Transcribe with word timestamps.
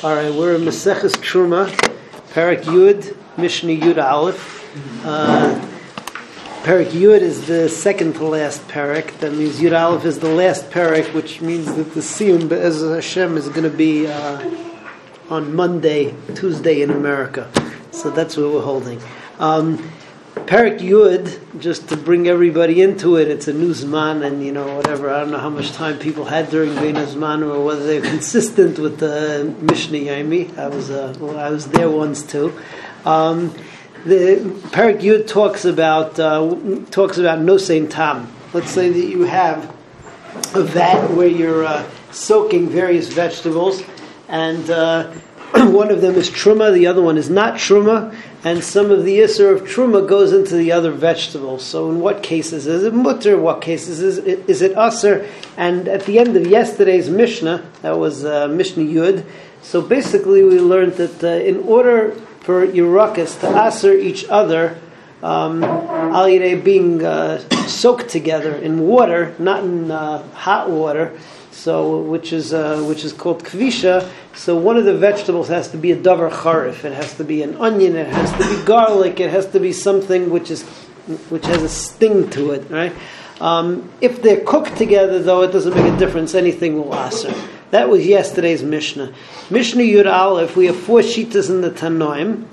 All 0.00 0.14
right, 0.14 0.32
we're 0.32 0.54
in 0.54 0.60
Maseches 0.60 1.16
Truma, 1.16 1.66
Parak 2.32 2.62
Yud, 2.62 3.16
Mishnah 3.36 3.72
Yud 3.72 4.00
Aleph. 4.00 4.64
Uh, 5.04 5.60
Parak 6.62 6.90
Yud 6.90 7.20
is 7.20 7.48
the 7.48 7.68
second 7.68 8.12
to 8.12 8.24
last 8.24 8.62
parak. 8.68 9.18
That 9.18 9.32
means 9.32 9.58
Yud 9.58 9.76
Aleph 9.76 10.04
is 10.04 10.20
the 10.20 10.28
last 10.28 10.70
parak, 10.70 11.12
which 11.14 11.40
means 11.40 11.74
that 11.74 11.94
the 11.94 12.00
Siyum 12.00 12.48
Be'ez 12.48 12.80
Hashem 12.80 13.36
is 13.36 13.48
going 13.48 13.64
to 13.64 13.76
be 13.76 14.06
uh, 14.06 14.48
on 15.30 15.56
Monday, 15.56 16.14
Tuesday 16.36 16.82
in 16.82 16.90
America. 16.90 17.50
So 17.90 18.10
that's 18.10 18.36
what 18.36 18.52
we're 18.52 18.62
holding. 18.62 19.02
Um, 19.40 19.90
Parak 20.48 20.78
Yud, 20.78 21.60
just 21.60 21.90
to 21.90 21.96
bring 21.98 22.26
everybody 22.26 22.80
into 22.80 23.16
it, 23.16 23.28
it's 23.28 23.48
a 23.48 23.52
new 23.52 23.74
Zman, 23.74 24.24
and 24.24 24.42
you 24.42 24.50
know, 24.50 24.76
whatever. 24.76 25.10
I 25.10 25.20
don't 25.20 25.30
know 25.30 25.36
how 25.36 25.50
much 25.50 25.72
time 25.72 25.98
people 25.98 26.24
had 26.24 26.48
during 26.48 26.74
Bein 26.76 26.94
Zman, 26.94 27.46
or 27.46 27.62
whether 27.62 27.84
they're 27.84 28.00
consistent 28.14 28.78
with 28.78 28.96
the 28.96 29.54
Mishnah 29.60 29.98
Yaimi. 29.98 30.56
I 30.56 30.68
was, 30.68 30.90
uh, 30.90 31.14
well, 31.20 31.38
I 31.38 31.50
was 31.50 31.66
there 31.66 31.90
once 31.90 32.22
too. 32.22 32.58
Um, 33.04 33.54
the 34.06 34.36
Parak 34.70 35.02
Yud 35.02 35.26
talks 35.26 35.66
about 35.66 36.18
uh, 36.18 36.56
talks 36.90 37.18
about 37.18 37.40
nosein 37.40 37.90
tam. 37.90 38.32
Let's 38.54 38.70
say 38.70 38.88
that 38.88 39.06
you 39.06 39.24
have 39.24 39.66
a 40.54 40.62
vat 40.62 41.10
where 41.10 41.28
you're 41.28 41.66
uh, 41.66 41.86
soaking 42.10 42.70
various 42.70 43.12
vegetables, 43.12 43.82
and 44.28 44.70
uh, 44.70 45.12
one 45.52 45.90
of 45.90 46.00
them 46.00 46.14
is 46.14 46.30
truma, 46.30 46.72
the 46.72 46.86
other 46.86 47.00
one 47.00 47.16
is 47.16 47.30
not 47.30 47.54
truma, 47.54 48.14
and 48.44 48.62
some 48.62 48.90
of 48.90 49.04
the 49.04 49.18
isser 49.18 49.52
of 49.52 49.62
truma 49.62 50.06
goes 50.06 50.32
into 50.32 50.54
the 50.54 50.70
other 50.70 50.92
vegetables. 50.92 51.64
So, 51.64 51.90
in 51.90 52.00
what 52.00 52.22
cases 52.22 52.66
is 52.66 52.84
it 52.84 52.94
mutter? 52.94 53.36
What 53.36 53.60
cases 53.60 54.00
is 54.00 54.18
it, 54.18 54.48
is 54.48 54.62
it 54.62 54.74
usser? 54.76 55.28
And 55.56 55.88
at 55.88 56.04
the 56.04 56.18
end 56.18 56.36
of 56.36 56.46
yesterday's 56.46 57.10
Mishnah, 57.10 57.68
that 57.82 57.98
was 57.98 58.24
uh, 58.24 58.46
Mishnah 58.48 58.84
Yud. 58.84 59.24
So 59.62 59.82
basically, 59.82 60.44
we 60.44 60.60
learned 60.60 60.94
that 60.94 61.24
uh, 61.24 61.26
in 61.26 61.58
order 61.60 62.12
for 62.40 62.66
Yerakas 62.66 63.40
to 63.40 63.46
usser 63.46 64.00
each 64.00 64.24
other, 64.28 64.78
um, 65.22 65.60
being 66.62 67.04
uh, 67.04 67.38
soaked 67.66 68.08
together 68.08 68.54
in 68.54 68.80
water, 68.80 69.34
not 69.40 69.64
in 69.64 69.90
uh, 69.90 70.22
hot 70.30 70.70
water, 70.70 71.18
so 71.58 71.98
which 71.98 72.32
is 72.32 72.54
uh, 72.54 72.80
which 72.82 73.04
is 73.04 73.12
called 73.12 73.42
kvisha. 73.42 74.08
So 74.34 74.56
one 74.56 74.76
of 74.76 74.84
the 74.84 74.96
vegetables 74.96 75.48
has 75.48 75.70
to 75.72 75.76
be 75.76 75.90
a 75.90 75.96
davar 75.96 76.30
charif. 76.30 76.84
It 76.84 76.92
has 76.92 77.16
to 77.16 77.24
be 77.24 77.42
an 77.42 77.56
onion. 77.56 77.96
It 77.96 78.06
has 78.06 78.30
to 78.32 78.56
be 78.56 78.64
garlic. 78.64 79.18
It 79.18 79.30
has 79.30 79.46
to 79.48 79.60
be 79.60 79.72
something 79.72 80.30
which 80.30 80.50
is 80.50 80.62
which 81.30 81.46
has 81.46 81.62
a 81.62 81.68
sting 81.68 82.30
to 82.30 82.52
it, 82.52 82.70
right? 82.70 82.94
Um, 83.40 83.90
if 84.00 84.22
they're 84.22 84.44
cooked 84.44 84.76
together, 84.76 85.20
though, 85.20 85.42
it 85.42 85.52
doesn't 85.52 85.74
make 85.74 85.92
a 85.92 85.96
difference. 85.96 86.34
Anything 86.34 86.76
will 86.76 86.94
aser. 86.94 87.34
That 87.70 87.88
was 87.88 88.06
yesterday's 88.06 88.62
Mishnah. 88.62 89.12
Mishnah 89.50 89.82
Yud 89.82 90.10
Aleph. 90.10 90.56
We 90.56 90.66
have 90.66 90.78
four 90.78 91.00
shitas 91.00 91.50
in 91.50 91.60
the 91.60 91.70
Tanoim 91.70 92.46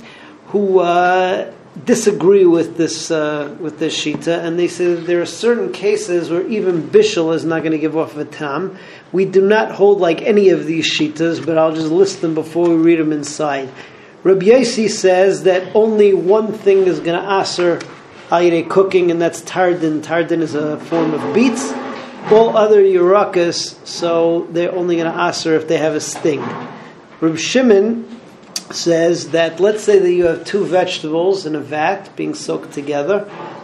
who 0.47 0.79
uh, 0.79 1.51
disagree 1.83 2.45
with 2.45 2.77
this 2.77 3.11
uh, 3.11 3.55
with 3.59 3.79
this 3.79 3.97
shita, 3.97 4.43
and 4.43 4.57
they 4.57 4.67
say 4.67 4.93
there 4.93 5.21
are 5.21 5.25
certain 5.25 5.73
cases 5.73 6.29
where 6.29 6.45
even 6.47 6.83
bishul 6.83 7.33
is 7.33 7.43
not 7.43 7.59
going 7.59 7.73
to 7.73 7.77
give 7.77 7.97
off 7.97 8.15
a 8.15 8.25
tam. 8.25 8.77
We 9.11 9.25
do 9.25 9.45
not 9.45 9.71
hold 9.71 9.99
like 9.99 10.21
any 10.21 10.49
of 10.49 10.65
these 10.65 10.89
shitas, 10.89 11.45
but 11.45 11.57
I'll 11.57 11.75
just 11.75 11.91
list 11.91 12.21
them 12.21 12.33
before 12.33 12.69
we 12.69 12.75
read 12.75 12.99
them 12.99 13.11
inside. 13.11 13.69
Rabbi 14.23 14.45
Yossi 14.45 14.89
says 14.89 15.43
that 15.43 15.75
only 15.75 16.13
one 16.13 16.53
thing 16.53 16.87
is 16.87 16.99
going 16.99 17.21
to 17.21 17.39
aser 17.41 17.81
ayre 18.31 18.63
cooking, 18.63 19.11
and 19.11 19.21
that's 19.21 19.41
tardin. 19.41 20.01
Tardin 20.01 20.41
is 20.41 20.55
a 20.55 20.79
form 20.79 21.13
of 21.13 21.33
beets. 21.33 21.73
All 22.31 22.57
other 22.57 22.81
yurakas, 22.81 23.85
so 23.85 24.47
they're 24.49 24.73
only 24.73 24.95
going 24.95 25.11
to 25.11 25.27
aser 25.27 25.55
if 25.55 25.67
they 25.67 25.77
have 25.77 25.93
a 25.93 26.01
sting. 26.01 26.41
Rabbi 27.21 27.35
Shimon 27.35 28.15
says 28.71 29.29
that 29.29 29.59
let's 29.59 29.83
say 29.83 29.99
that 29.99 30.11
you 30.11 30.25
have 30.25 30.45
two 30.45 30.65
vegetables 30.65 31.45
in 31.45 31.55
a 31.55 31.59
vat 31.59 32.15
being 32.15 32.33
soaked 32.33 32.71
together. 32.73 33.19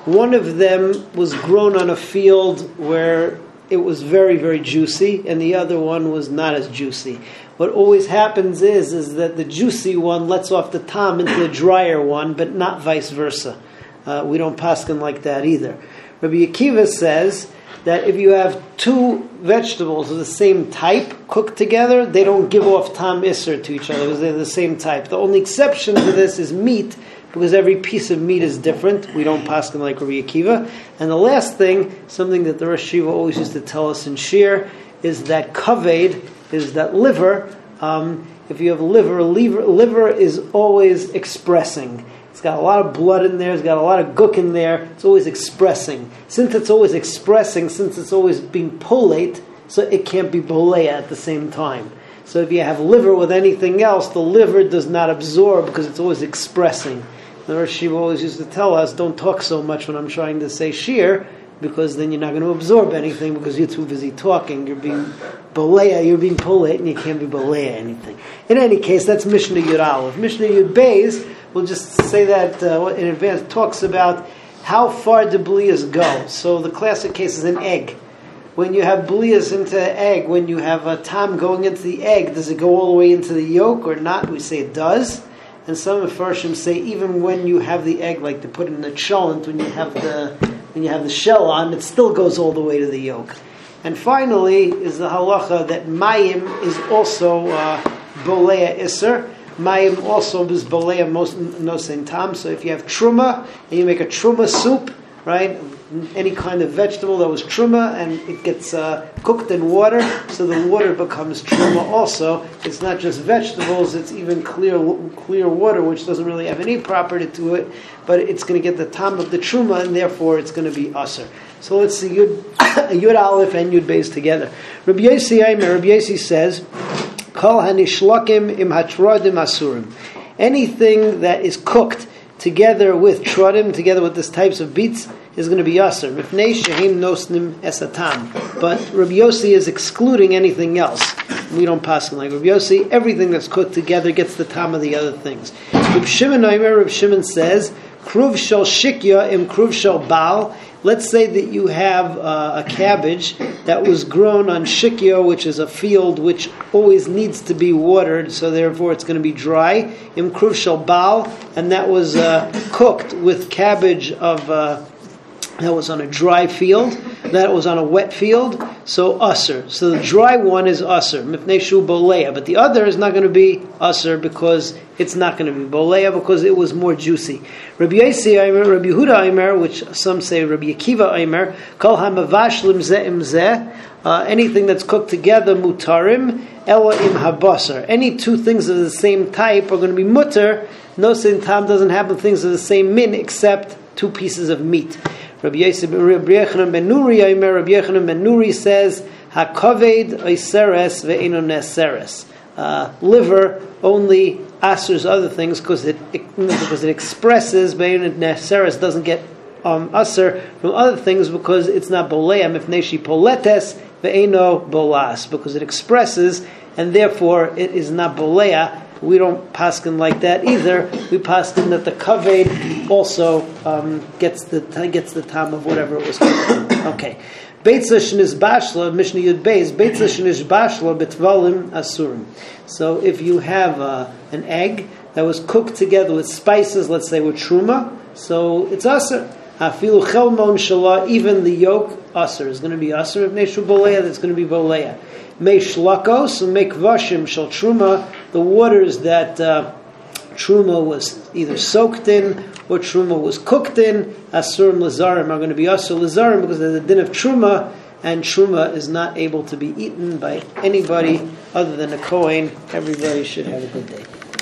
One 0.05 0.33
of 0.33 0.57
them 0.57 1.11
was 1.13 1.33
grown 1.33 1.75
on 1.75 1.89
a 1.89 1.95
field 1.95 2.77
where 2.77 3.39
it 3.69 3.77
was 3.77 4.03
very 4.03 4.37
very 4.37 4.59
juicy 4.59 5.23
and 5.27 5.41
the 5.41 5.55
other 5.55 5.79
one 5.79 6.11
was 6.11 6.29
not 6.29 6.53
as 6.53 6.67
juicy. 6.69 7.19
What 7.57 7.71
always 7.71 8.07
happens 8.07 8.61
is 8.61 8.93
is 8.93 9.15
that 9.15 9.37
the 9.37 9.45
juicy 9.45 9.95
one 9.95 10.27
lets 10.27 10.51
off 10.51 10.71
the 10.71 10.79
tom 10.79 11.19
into 11.19 11.35
the 11.35 11.47
drier 11.47 12.01
one 12.01 12.33
but 12.33 12.53
not 12.53 12.81
vice 12.81 13.09
versa. 13.09 13.59
Uh, 14.05 14.23
we 14.25 14.37
don't 14.37 14.57
paskin 14.57 14.99
like 14.99 15.23
that 15.23 15.45
either. 15.45 15.77
Rabbi 16.21 16.45
akiva 16.45 16.87
says 16.87 17.51
that 17.83 18.07
if 18.07 18.15
you 18.15 18.29
have 18.29 18.61
two 18.77 19.27
vegetables 19.41 20.11
of 20.11 20.17
the 20.17 20.25
same 20.25 20.69
type 20.71 21.27
cooked 21.27 21.57
together 21.57 22.05
they 22.05 22.23
don't 22.23 22.49
give 22.49 22.65
off 22.65 22.93
tam 22.93 23.21
isser 23.21 23.61
to 23.63 23.73
each 23.73 23.89
other 23.89 24.05
because 24.05 24.19
they're 24.19 24.33
the 24.33 24.45
same 24.45 24.77
type 24.77 25.07
the 25.07 25.17
only 25.17 25.39
exception 25.39 25.95
to 25.95 26.11
this 26.11 26.39
is 26.39 26.53
meat 26.53 26.95
because 27.31 27.53
every 27.53 27.77
piece 27.77 28.11
of 28.11 28.21
meat 28.21 28.41
is 28.41 28.57
different. 28.57 29.13
We 29.13 29.23
don't 29.23 29.45
paskin 29.45 29.79
like 29.79 30.01
Rabbi 30.01 30.21
Akiva. 30.21 30.69
And 30.99 31.09
the 31.09 31.15
last 31.15 31.57
thing, 31.57 31.95
something 32.07 32.43
that 32.43 32.59
the 32.59 32.67
Rosh 32.67 32.83
Shiva 32.83 33.09
always 33.09 33.37
used 33.37 33.53
to 33.53 33.61
tell 33.61 33.89
us 33.89 34.07
in 34.07 34.15
Shir, 34.15 34.69
is 35.01 35.25
that 35.25 35.53
kaved, 35.53 36.29
is 36.51 36.73
that 36.73 36.93
liver. 36.93 37.55
Um, 37.79 38.27
if 38.49 38.59
you 38.59 38.71
have 38.71 38.81
liver, 38.81 39.23
liver, 39.23 39.65
liver 39.65 40.09
is 40.09 40.41
always 40.51 41.11
expressing. 41.11 42.05
It's 42.31 42.41
got 42.41 42.57
a 42.57 42.61
lot 42.61 42.83
of 42.83 42.93
blood 42.93 43.25
in 43.25 43.37
there. 43.37 43.53
It's 43.53 43.61
got 43.61 43.77
a 43.77 43.81
lot 43.81 43.99
of 43.99 44.15
gook 44.15 44.37
in 44.37 44.53
there. 44.53 44.83
It's 44.83 45.05
always 45.05 45.27
expressing. 45.27 46.09
Since 46.27 46.55
it's 46.55 46.69
always 46.69 46.93
expressing, 46.93 47.69
since 47.69 47.97
it's 47.97 48.11
always 48.11 48.39
being 48.39 48.79
polate, 48.79 49.41
so 49.67 49.83
it 49.83 50.05
can't 50.05 50.31
be 50.31 50.41
bolea 50.41 50.91
at 50.91 51.09
the 51.09 51.15
same 51.15 51.51
time. 51.51 51.91
So 52.25 52.39
if 52.39 52.51
you 52.51 52.61
have 52.61 52.79
liver 52.79 53.13
with 53.13 53.31
anything 53.31 53.83
else, 53.83 54.07
the 54.09 54.19
liver 54.19 54.63
does 54.63 54.87
not 54.87 55.09
absorb 55.09 55.65
because 55.65 55.85
it's 55.85 55.99
always 55.99 56.21
expressing. 56.21 57.05
The 57.47 57.65
Shiva 57.67 57.95
always 57.95 58.23
used 58.23 58.37
to 58.37 58.45
tell 58.45 58.73
us, 58.73 58.93
don't 58.93 59.17
talk 59.17 59.41
so 59.41 59.61
much 59.61 59.87
when 59.87 59.97
I'm 59.97 60.07
trying 60.07 60.39
to 60.39 60.49
say 60.49 60.71
shir, 60.71 61.27
because 61.59 61.97
then 61.97 62.11
you're 62.11 62.21
not 62.21 62.31
going 62.31 62.43
to 62.43 62.49
absorb 62.49 62.93
anything 62.93 63.33
because 63.33 63.59
you're 63.59 63.67
too 63.67 63.85
busy 63.85 64.11
talking. 64.11 64.67
You're 64.67 64.77
being 64.77 65.13
balea, 65.53 66.05
you're 66.05 66.17
being 66.17 66.37
polite, 66.37 66.79
and 66.79 66.87
you 66.87 66.95
can't 66.95 67.19
be 67.19 67.25
balea 67.25 67.71
anything. 67.71 68.17
In 68.49 68.57
any 68.57 68.79
case, 68.79 69.05
that's 69.05 69.25
Mishnah 69.25 69.61
Yud 69.61 69.85
Aleph. 69.85 70.17
Mishnah 70.17 70.47
Yud 70.47 70.73
Beis, 70.73 71.27
we'll 71.53 71.65
just 71.65 71.93
say 72.09 72.25
that 72.25 72.61
uh, 72.63 72.87
in 72.87 73.07
advance, 73.07 73.51
talks 73.51 73.83
about 73.83 74.27
how 74.63 74.89
far 74.89 75.29
do 75.29 75.37
blias 75.39 75.89
go. 75.91 76.27
So 76.27 76.59
the 76.59 76.69
classic 76.69 77.13
case 77.13 77.37
is 77.37 77.43
an 77.43 77.57
egg. 77.57 77.91
When 78.55 78.73
you 78.73 78.83
have 78.83 79.07
blias 79.07 79.53
into 79.53 79.79
an 79.79 79.95
egg, 79.95 80.27
when 80.27 80.47
you 80.47 80.57
have 80.57 80.85
a 80.85 80.97
tam 80.97 81.37
going 81.37 81.63
into 81.63 81.81
the 81.81 82.03
egg, 82.03 82.35
does 82.35 82.49
it 82.49 82.57
go 82.57 82.69
all 82.79 82.87
the 82.87 82.97
way 82.97 83.11
into 83.11 83.33
the 83.33 83.43
yolk 83.43 83.85
or 83.87 83.95
not? 83.95 84.29
We 84.29 84.39
say 84.39 84.59
it 84.59 84.73
does. 84.73 85.25
And 85.67 85.77
some 85.77 86.05
Mepharshim 86.05 86.55
say 86.55 86.75
even 86.75 87.21
when 87.21 87.47
you 87.47 87.59
have 87.59 87.85
the 87.85 88.01
egg, 88.01 88.21
like 88.21 88.41
to 88.41 88.47
put 88.47 88.67
in 88.67 88.81
the 88.81 88.91
cholent, 88.91 89.47
when 89.47 89.59
you 89.59 89.65
have 89.65 89.93
the 89.93 90.35
when 90.73 90.83
you 90.83 90.89
have 90.89 91.03
the 91.03 91.09
shell 91.09 91.51
on, 91.51 91.73
it 91.73 91.81
still 91.81 92.13
goes 92.13 92.37
all 92.39 92.53
the 92.53 92.61
way 92.61 92.79
to 92.79 92.87
the 92.87 92.97
yolk. 92.97 93.35
And 93.83 93.97
finally 93.97 94.65
is 94.65 94.99
the 94.99 95.09
halacha 95.09 95.67
that 95.67 95.87
mayim 95.87 96.63
is 96.63 96.77
also 96.91 97.47
uh, 97.47 97.81
bolea 98.23 98.79
iser. 98.79 99.33
Mayim 99.57 100.03
also 100.03 100.47
is 100.49 100.63
bolea 100.63 101.09
most 101.09 101.37
nosen 101.37 102.05
tam. 102.05 102.35
So 102.35 102.49
if 102.49 102.63
you 102.63 102.71
have 102.71 102.85
truma 102.85 103.47
and 103.69 103.79
you 103.79 103.85
make 103.85 103.99
a 103.99 104.05
truma 104.05 104.47
soup, 104.47 104.93
right? 105.25 105.59
any 106.15 106.31
kind 106.31 106.61
of 106.61 106.71
vegetable 106.71 107.17
that 107.17 107.27
was 107.27 107.43
truma 107.43 107.95
and 107.95 108.13
it 108.29 108.43
gets 108.43 108.73
uh, 108.73 109.09
cooked 109.23 109.51
in 109.51 109.69
water, 109.69 110.01
so 110.29 110.47
the 110.47 110.67
water 110.67 110.93
becomes 110.93 111.43
truma 111.43 111.83
also. 111.91 112.47
It's 112.63 112.81
not 112.81 112.99
just 112.99 113.19
vegetables, 113.19 113.93
it's 113.93 114.11
even 114.11 114.41
clear 114.41 114.79
clear 115.17 115.49
water, 115.49 115.81
which 115.81 116.05
doesn't 116.05 116.25
really 116.25 116.47
have 116.47 116.61
any 116.61 116.77
property 116.79 117.27
to 117.27 117.55
it, 117.55 117.67
but 118.05 118.19
it's 118.19 118.43
going 118.43 118.61
to 118.61 118.63
get 118.63 118.77
the 118.77 118.85
tam 118.85 119.19
of 119.19 119.31
the 119.31 119.37
truma, 119.37 119.85
and 119.85 119.95
therefore 119.95 120.39
it's 120.39 120.51
going 120.51 120.71
to 120.71 120.75
be 120.75 120.89
usr. 120.91 121.27
So 121.61 121.77
let's 121.77 121.97
see 121.97 122.09
Yud, 122.09 122.41
Yud 122.57 123.19
Aleph 123.19 123.53
and 123.53 123.71
Yud 123.71 123.83
Beis 123.83 124.11
together. 124.11 124.51
Rabbi 124.87 125.01
Yossi 125.01 125.41
Rabbi 125.41 125.87
Yossi 125.87 126.17
says, 126.17 126.65
Kol 127.33 127.61
hanishlakim 127.61 128.59
im 128.59 128.69
hatrodim 128.69 129.33
asurim. 129.33 129.91
Anything 130.39 131.21
that 131.21 131.45
is 131.45 131.57
cooked 131.63 132.07
together 132.39 132.95
with 132.95 133.21
trodim, 133.21 133.73
together 133.73 134.01
with 134.01 134.15
these 134.15 134.29
types 134.29 134.59
of 134.59 134.73
beets, 134.73 135.07
is 135.35 135.47
going 135.47 135.59
to 135.59 135.63
be 135.63 135.75
yaser. 135.75 136.13
Mifnei 136.13 136.53
shehim 136.53 136.95
nosnim 136.95 137.53
esatam. 137.61 138.33
But 138.59 138.79
Rabbi 138.91 139.11
Yossi 139.11 139.51
is 139.51 139.67
excluding 139.67 140.35
anything 140.35 140.79
else. 140.79 141.15
We 141.51 141.65
don't 141.65 141.83
pass 141.83 142.11
like 142.11 142.31
Rabbi 142.31 142.45
Yossi. 142.45 142.89
Everything 142.89 143.29
that's 143.29 143.47
cooked 143.47 143.73
together 143.73 144.11
gets 144.11 144.35
the 144.35 144.45
tam 144.45 144.73
of 144.73 144.81
the 144.81 144.95
other 144.95 145.11
things. 145.11 145.53
Rabbi 145.71 146.05
Shimon 146.05 146.43
Omer, 146.43 146.77
Rabbi 146.77 146.89
Shimon 146.89 147.23
says, 147.23 147.71
kruv 148.01 148.35
shel 148.35 148.65
shikya 148.65 149.31
im 149.31 149.47
kruv 149.47 149.71
shel 149.71 149.99
bal. 149.99 150.57
Let's 150.83 151.07
say 151.09 151.27
that 151.27 151.53
you 151.53 151.67
have 151.67 152.17
uh, 152.17 152.63
a 152.65 152.69
cabbage 152.69 153.37
that 153.65 153.83
was 153.83 154.03
grown 154.03 154.49
on 154.49 154.65
shikyo, 154.65 155.23
which 155.23 155.45
is 155.45 155.59
a 155.59 155.67
field 155.67 156.17
which 156.17 156.49
always 156.73 157.07
needs 157.07 157.41
to 157.43 157.53
be 157.53 157.71
watered, 157.71 158.31
so 158.31 158.49
therefore 158.49 158.91
it's 158.91 159.03
going 159.03 159.17
to 159.17 159.21
be 159.21 159.31
dry. 159.31 159.95
Im 160.15 160.31
kruv 160.31 160.55
shel 160.55 160.77
bal, 160.77 161.31
and 161.55 161.71
that 161.71 161.87
was 161.87 162.15
uh, 162.15 162.51
cooked 162.71 163.13
with 163.13 163.51
cabbage 163.51 164.11
of. 164.13 164.49
Uh, 164.49 164.83
that 165.59 165.73
was 165.73 165.91
on 165.91 166.01
a 166.01 166.07
dry 166.07 166.47
field, 166.47 166.97
that 167.31 167.53
was 167.53 167.65
on 167.65 167.77
a 167.77 167.83
wet 167.83 168.13
field, 168.13 168.63
so 168.85 169.17
usr. 169.19 169.69
So 169.69 169.91
the 169.91 170.01
dry 170.01 170.37
one 170.37 170.67
is 170.67 170.81
usr, 170.81 171.23
mifneshu 171.23 171.85
bolea, 171.85 172.33
but 172.33 172.45
the 172.45 172.57
other 172.57 172.85
is 172.85 172.97
not 172.97 173.11
going 173.11 173.23
to 173.23 173.29
be 173.29 173.57
usr 173.79 174.21
because 174.21 174.77
it's 174.97 175.15
not 175.15 175.37
going 175.37 175.53
to 175.53 175.59
be 175.59 175.69
bolea 175.69 176.13
because 176.13 176.43
it 176.43 176.55
was 176.55 176.73
more 176.73 176.95
juicy. 176.95 177.41
Rabbi 177.77 177.95
Yossi 177.95 178.41
Aimer, 178.41 178.69
Rabbi 178.69 178.87
Yehuda 178.87 179.27
Aimer, 179.27 179.57
which 179.57 179.83
some 179.95 180.21
say 180.21 180.43
Rabbi 180.43 180.67
Akiva 180.67 181.17
Aimer, 181.17 181.55
kol 181.79 181.97
hamavash 181.97 182.61
limzeh 182.61 183.05
imzeh, 183.05 183.75
uh, 184.03 184.25
anything 184.27 184.65
that's 184.65 184.83
cooked 184.83 185.09
together 185.09 185.55
mutarim, 185.55 186.45
ela 186.67 186.95
im 186.95 187.13
habasar. 187.13 187.85
Any 187.87 188.17
two 188.17 188.37
things 188.37 188.69
of 188.69 188.77
the 188.77 188.89
same 188.89 189.31
type 189.31 189.65
are 189.65 189.77
going 189.77 189.89
to 189.89 189.95
be 189.95 190.03
mutter. 190.03 190.67
No 190.97 191.13
same 191.13 191.41
time 191.41 191.67
doesn't 191.67 191.89
happen 191.89 192.17
things 192.17 192.43
of 192.43 192.51
the 192.51 192.57
same 192.57 192.95
min 192.95 193.13
except 193.13 193.77
two 193.95 194.09
pieces 194.09 194.49
of 194.49 194.61
meat. 194.61 194.97
Rabbi 195.41 195.57
Yochanan 195.57 196.71
ben 196.71 196.87
Nuri, 196.87 197.21
Rabbi 197.21 197.71
Yochanan 197.71 198.05
ben 198.05 198.23
Nuri 198.23 198.53
says, 198.53 199.01
"Hakoved 199.31 200.19
oiseres 200.19 201.03
ve'ino 201.03 201.43
neseres." 201.43 202.25
Uh, 202.55 202.91
liver 203.01 203.61
only 203.81 204.39
asers 204.61 205.05
other 205.05 205.29
things 205.29 205.59
because 205.59 205.85
it, 205.85 205.95
it, 206.13 206.35
because 206.35 206.83
it 206.83 206.89
expresses 206.89 207.73
ve'ino 207.73 208.11
neseres 208.11 208.79
doesn't 208.79 209.03
get 209.03 209.21
um, 209.65 209.89
aser 209.95 210.41
from 210.59 210.71
other 210.71 210.97
things 210.97 211.29
because 211.29 211.67
it's 211.67 211.89
not 211.89 212.09
boleam 212.09 212.55
if 212.55 212.67
mifneshi 212.67 213.03
poletes 213.03 213.79
ve'eno 214.03 214.69
bolas 214.69 215.25
because 215.25 215.55
it 215.55 215.63
expresses 215.63 216.45
and 216.77 216.93
therefore 216.93 217.47
it 217.57 217.71
is 217.71 217.91
not 217.91 218.15
bolea 218.15 218.81
we 219.01 219.17
don't 219.17 219.51
paskin 219.53 219.97
like 219.97 220.21
that 220.21 220.45
either. 220.45 220.85
We 221.09 221.17
paskin 221.17 221.69
that 221.71 221.85
the 221.85 221.91
kaved 221.91 222.89
also 222.89 223.47
um, 223.65 224.05
gets 224.19 224.45
the 224.45 224.61
gets 224.91 225.13
the 225.13 225.21
time 225.23 225.53
of 225.53 225.65
whatever 225.65 225.97
it 225.97 226.07
was. 226.07 226.17
Cooked. 226.17 226.71
okay. 226.71 227.17
Beitza 227.63 227.97
sheniz 227.97 228.33
bashla, 228.33 228.93
Mishnah 228.93 229.19
Yud 229.19 229.43
Beis, 229.43 229.71
Beitza 229.71 230.07
sheniz 230.07 230.43
bashla 230.43 230.97
betvalim 230.97 231.69
asurim. 231.69 232.25
So 232.65 233.03
if 233.03 233.21
you 233.21 233.39
have 233.39 233.79
uh, 233.79 234.11
an 234.31 234.43
egg 234.45 234.87
that 235.13 235.21
was 235.21 235.39
cooked 235.39 235.75
together 235.75 236.15
with 236.15 236.27
spices, 236.27 236.89
let's 236.89 237.09
say 237.09 237.19
with 237.19 237.35
truma, 237.35 237.95
so 238.15 238.65
it's 238.67 238.85
asur. 238.85 239.31
Hafilu 239.61 240.11
chelmon 240.11 240.57
shalah, 240.57 241.07
even 241.07 241.43
the 241.43 241.51
yoke, 241.51 241.91
asur, 242.13 242.47
is 242.47 242.59
going 242.59 242.71
to 242.71 242.77
be 242.77 242.87
asur. 242.87 243.27
If 243.27 243.31
neshu 243.31 244.01
that's 244.01 244.17
going 244.17 244.33
to 244.33 244.35
be 244.35 244.43
boleya. 244.43 244.97
Meishlakos 245.39 246.41
and 246.41 246.57
Mekvashim 246.57 247.27
shal 247.27 247.45
Truma, 247.45 248.11
the 248.31 248.39
waters 248.41 249.01
that 249.01 249.39
uh, 249.39 249.71
Truma 250.31 250.83
was 250.83 251.29
either 251.35 251.59
soaked 251.59 252.07
in 252.07 252.39
or 252.69 252.79
Truma 252.79 253.21
was 253.21 253.37
cooked 253.37 253.77
in, 253.77 254.05
Asurim 254.31 254.79
Lazarim 254.79 255.29
are 255.29 255.37
going 255.37 255.49
to 255.49 255.55
be 255.55 255.65
Asur 255.65 255.99
Lazarim 255.99 256.41
because 256.41 256.57
they're 256.57 256.71
the 256.71 256.79
din 256.79 256.97
of 256.97 257.11
Truma, 257.11 257.71
and 258.01 258.23
Truma 258.23 258.73
is 258.73 258.87
not 258.87 259.15
able 259.15 259.43
to 259.43 259.55
be 259.55 259.75
eaten 259.77 260.17
by 260.17 260.43
anybody 260.63 261.29
other 261.53 261.75
than 261.75 261.93
a 261.93 261.99
Kohen. 261.99 262.49
Everybody 262.73 263.23
should 263.23 263.45
have 263.45 263.63
a 263.63 263.67
good 263.67 263.85
day. 263.85 264.20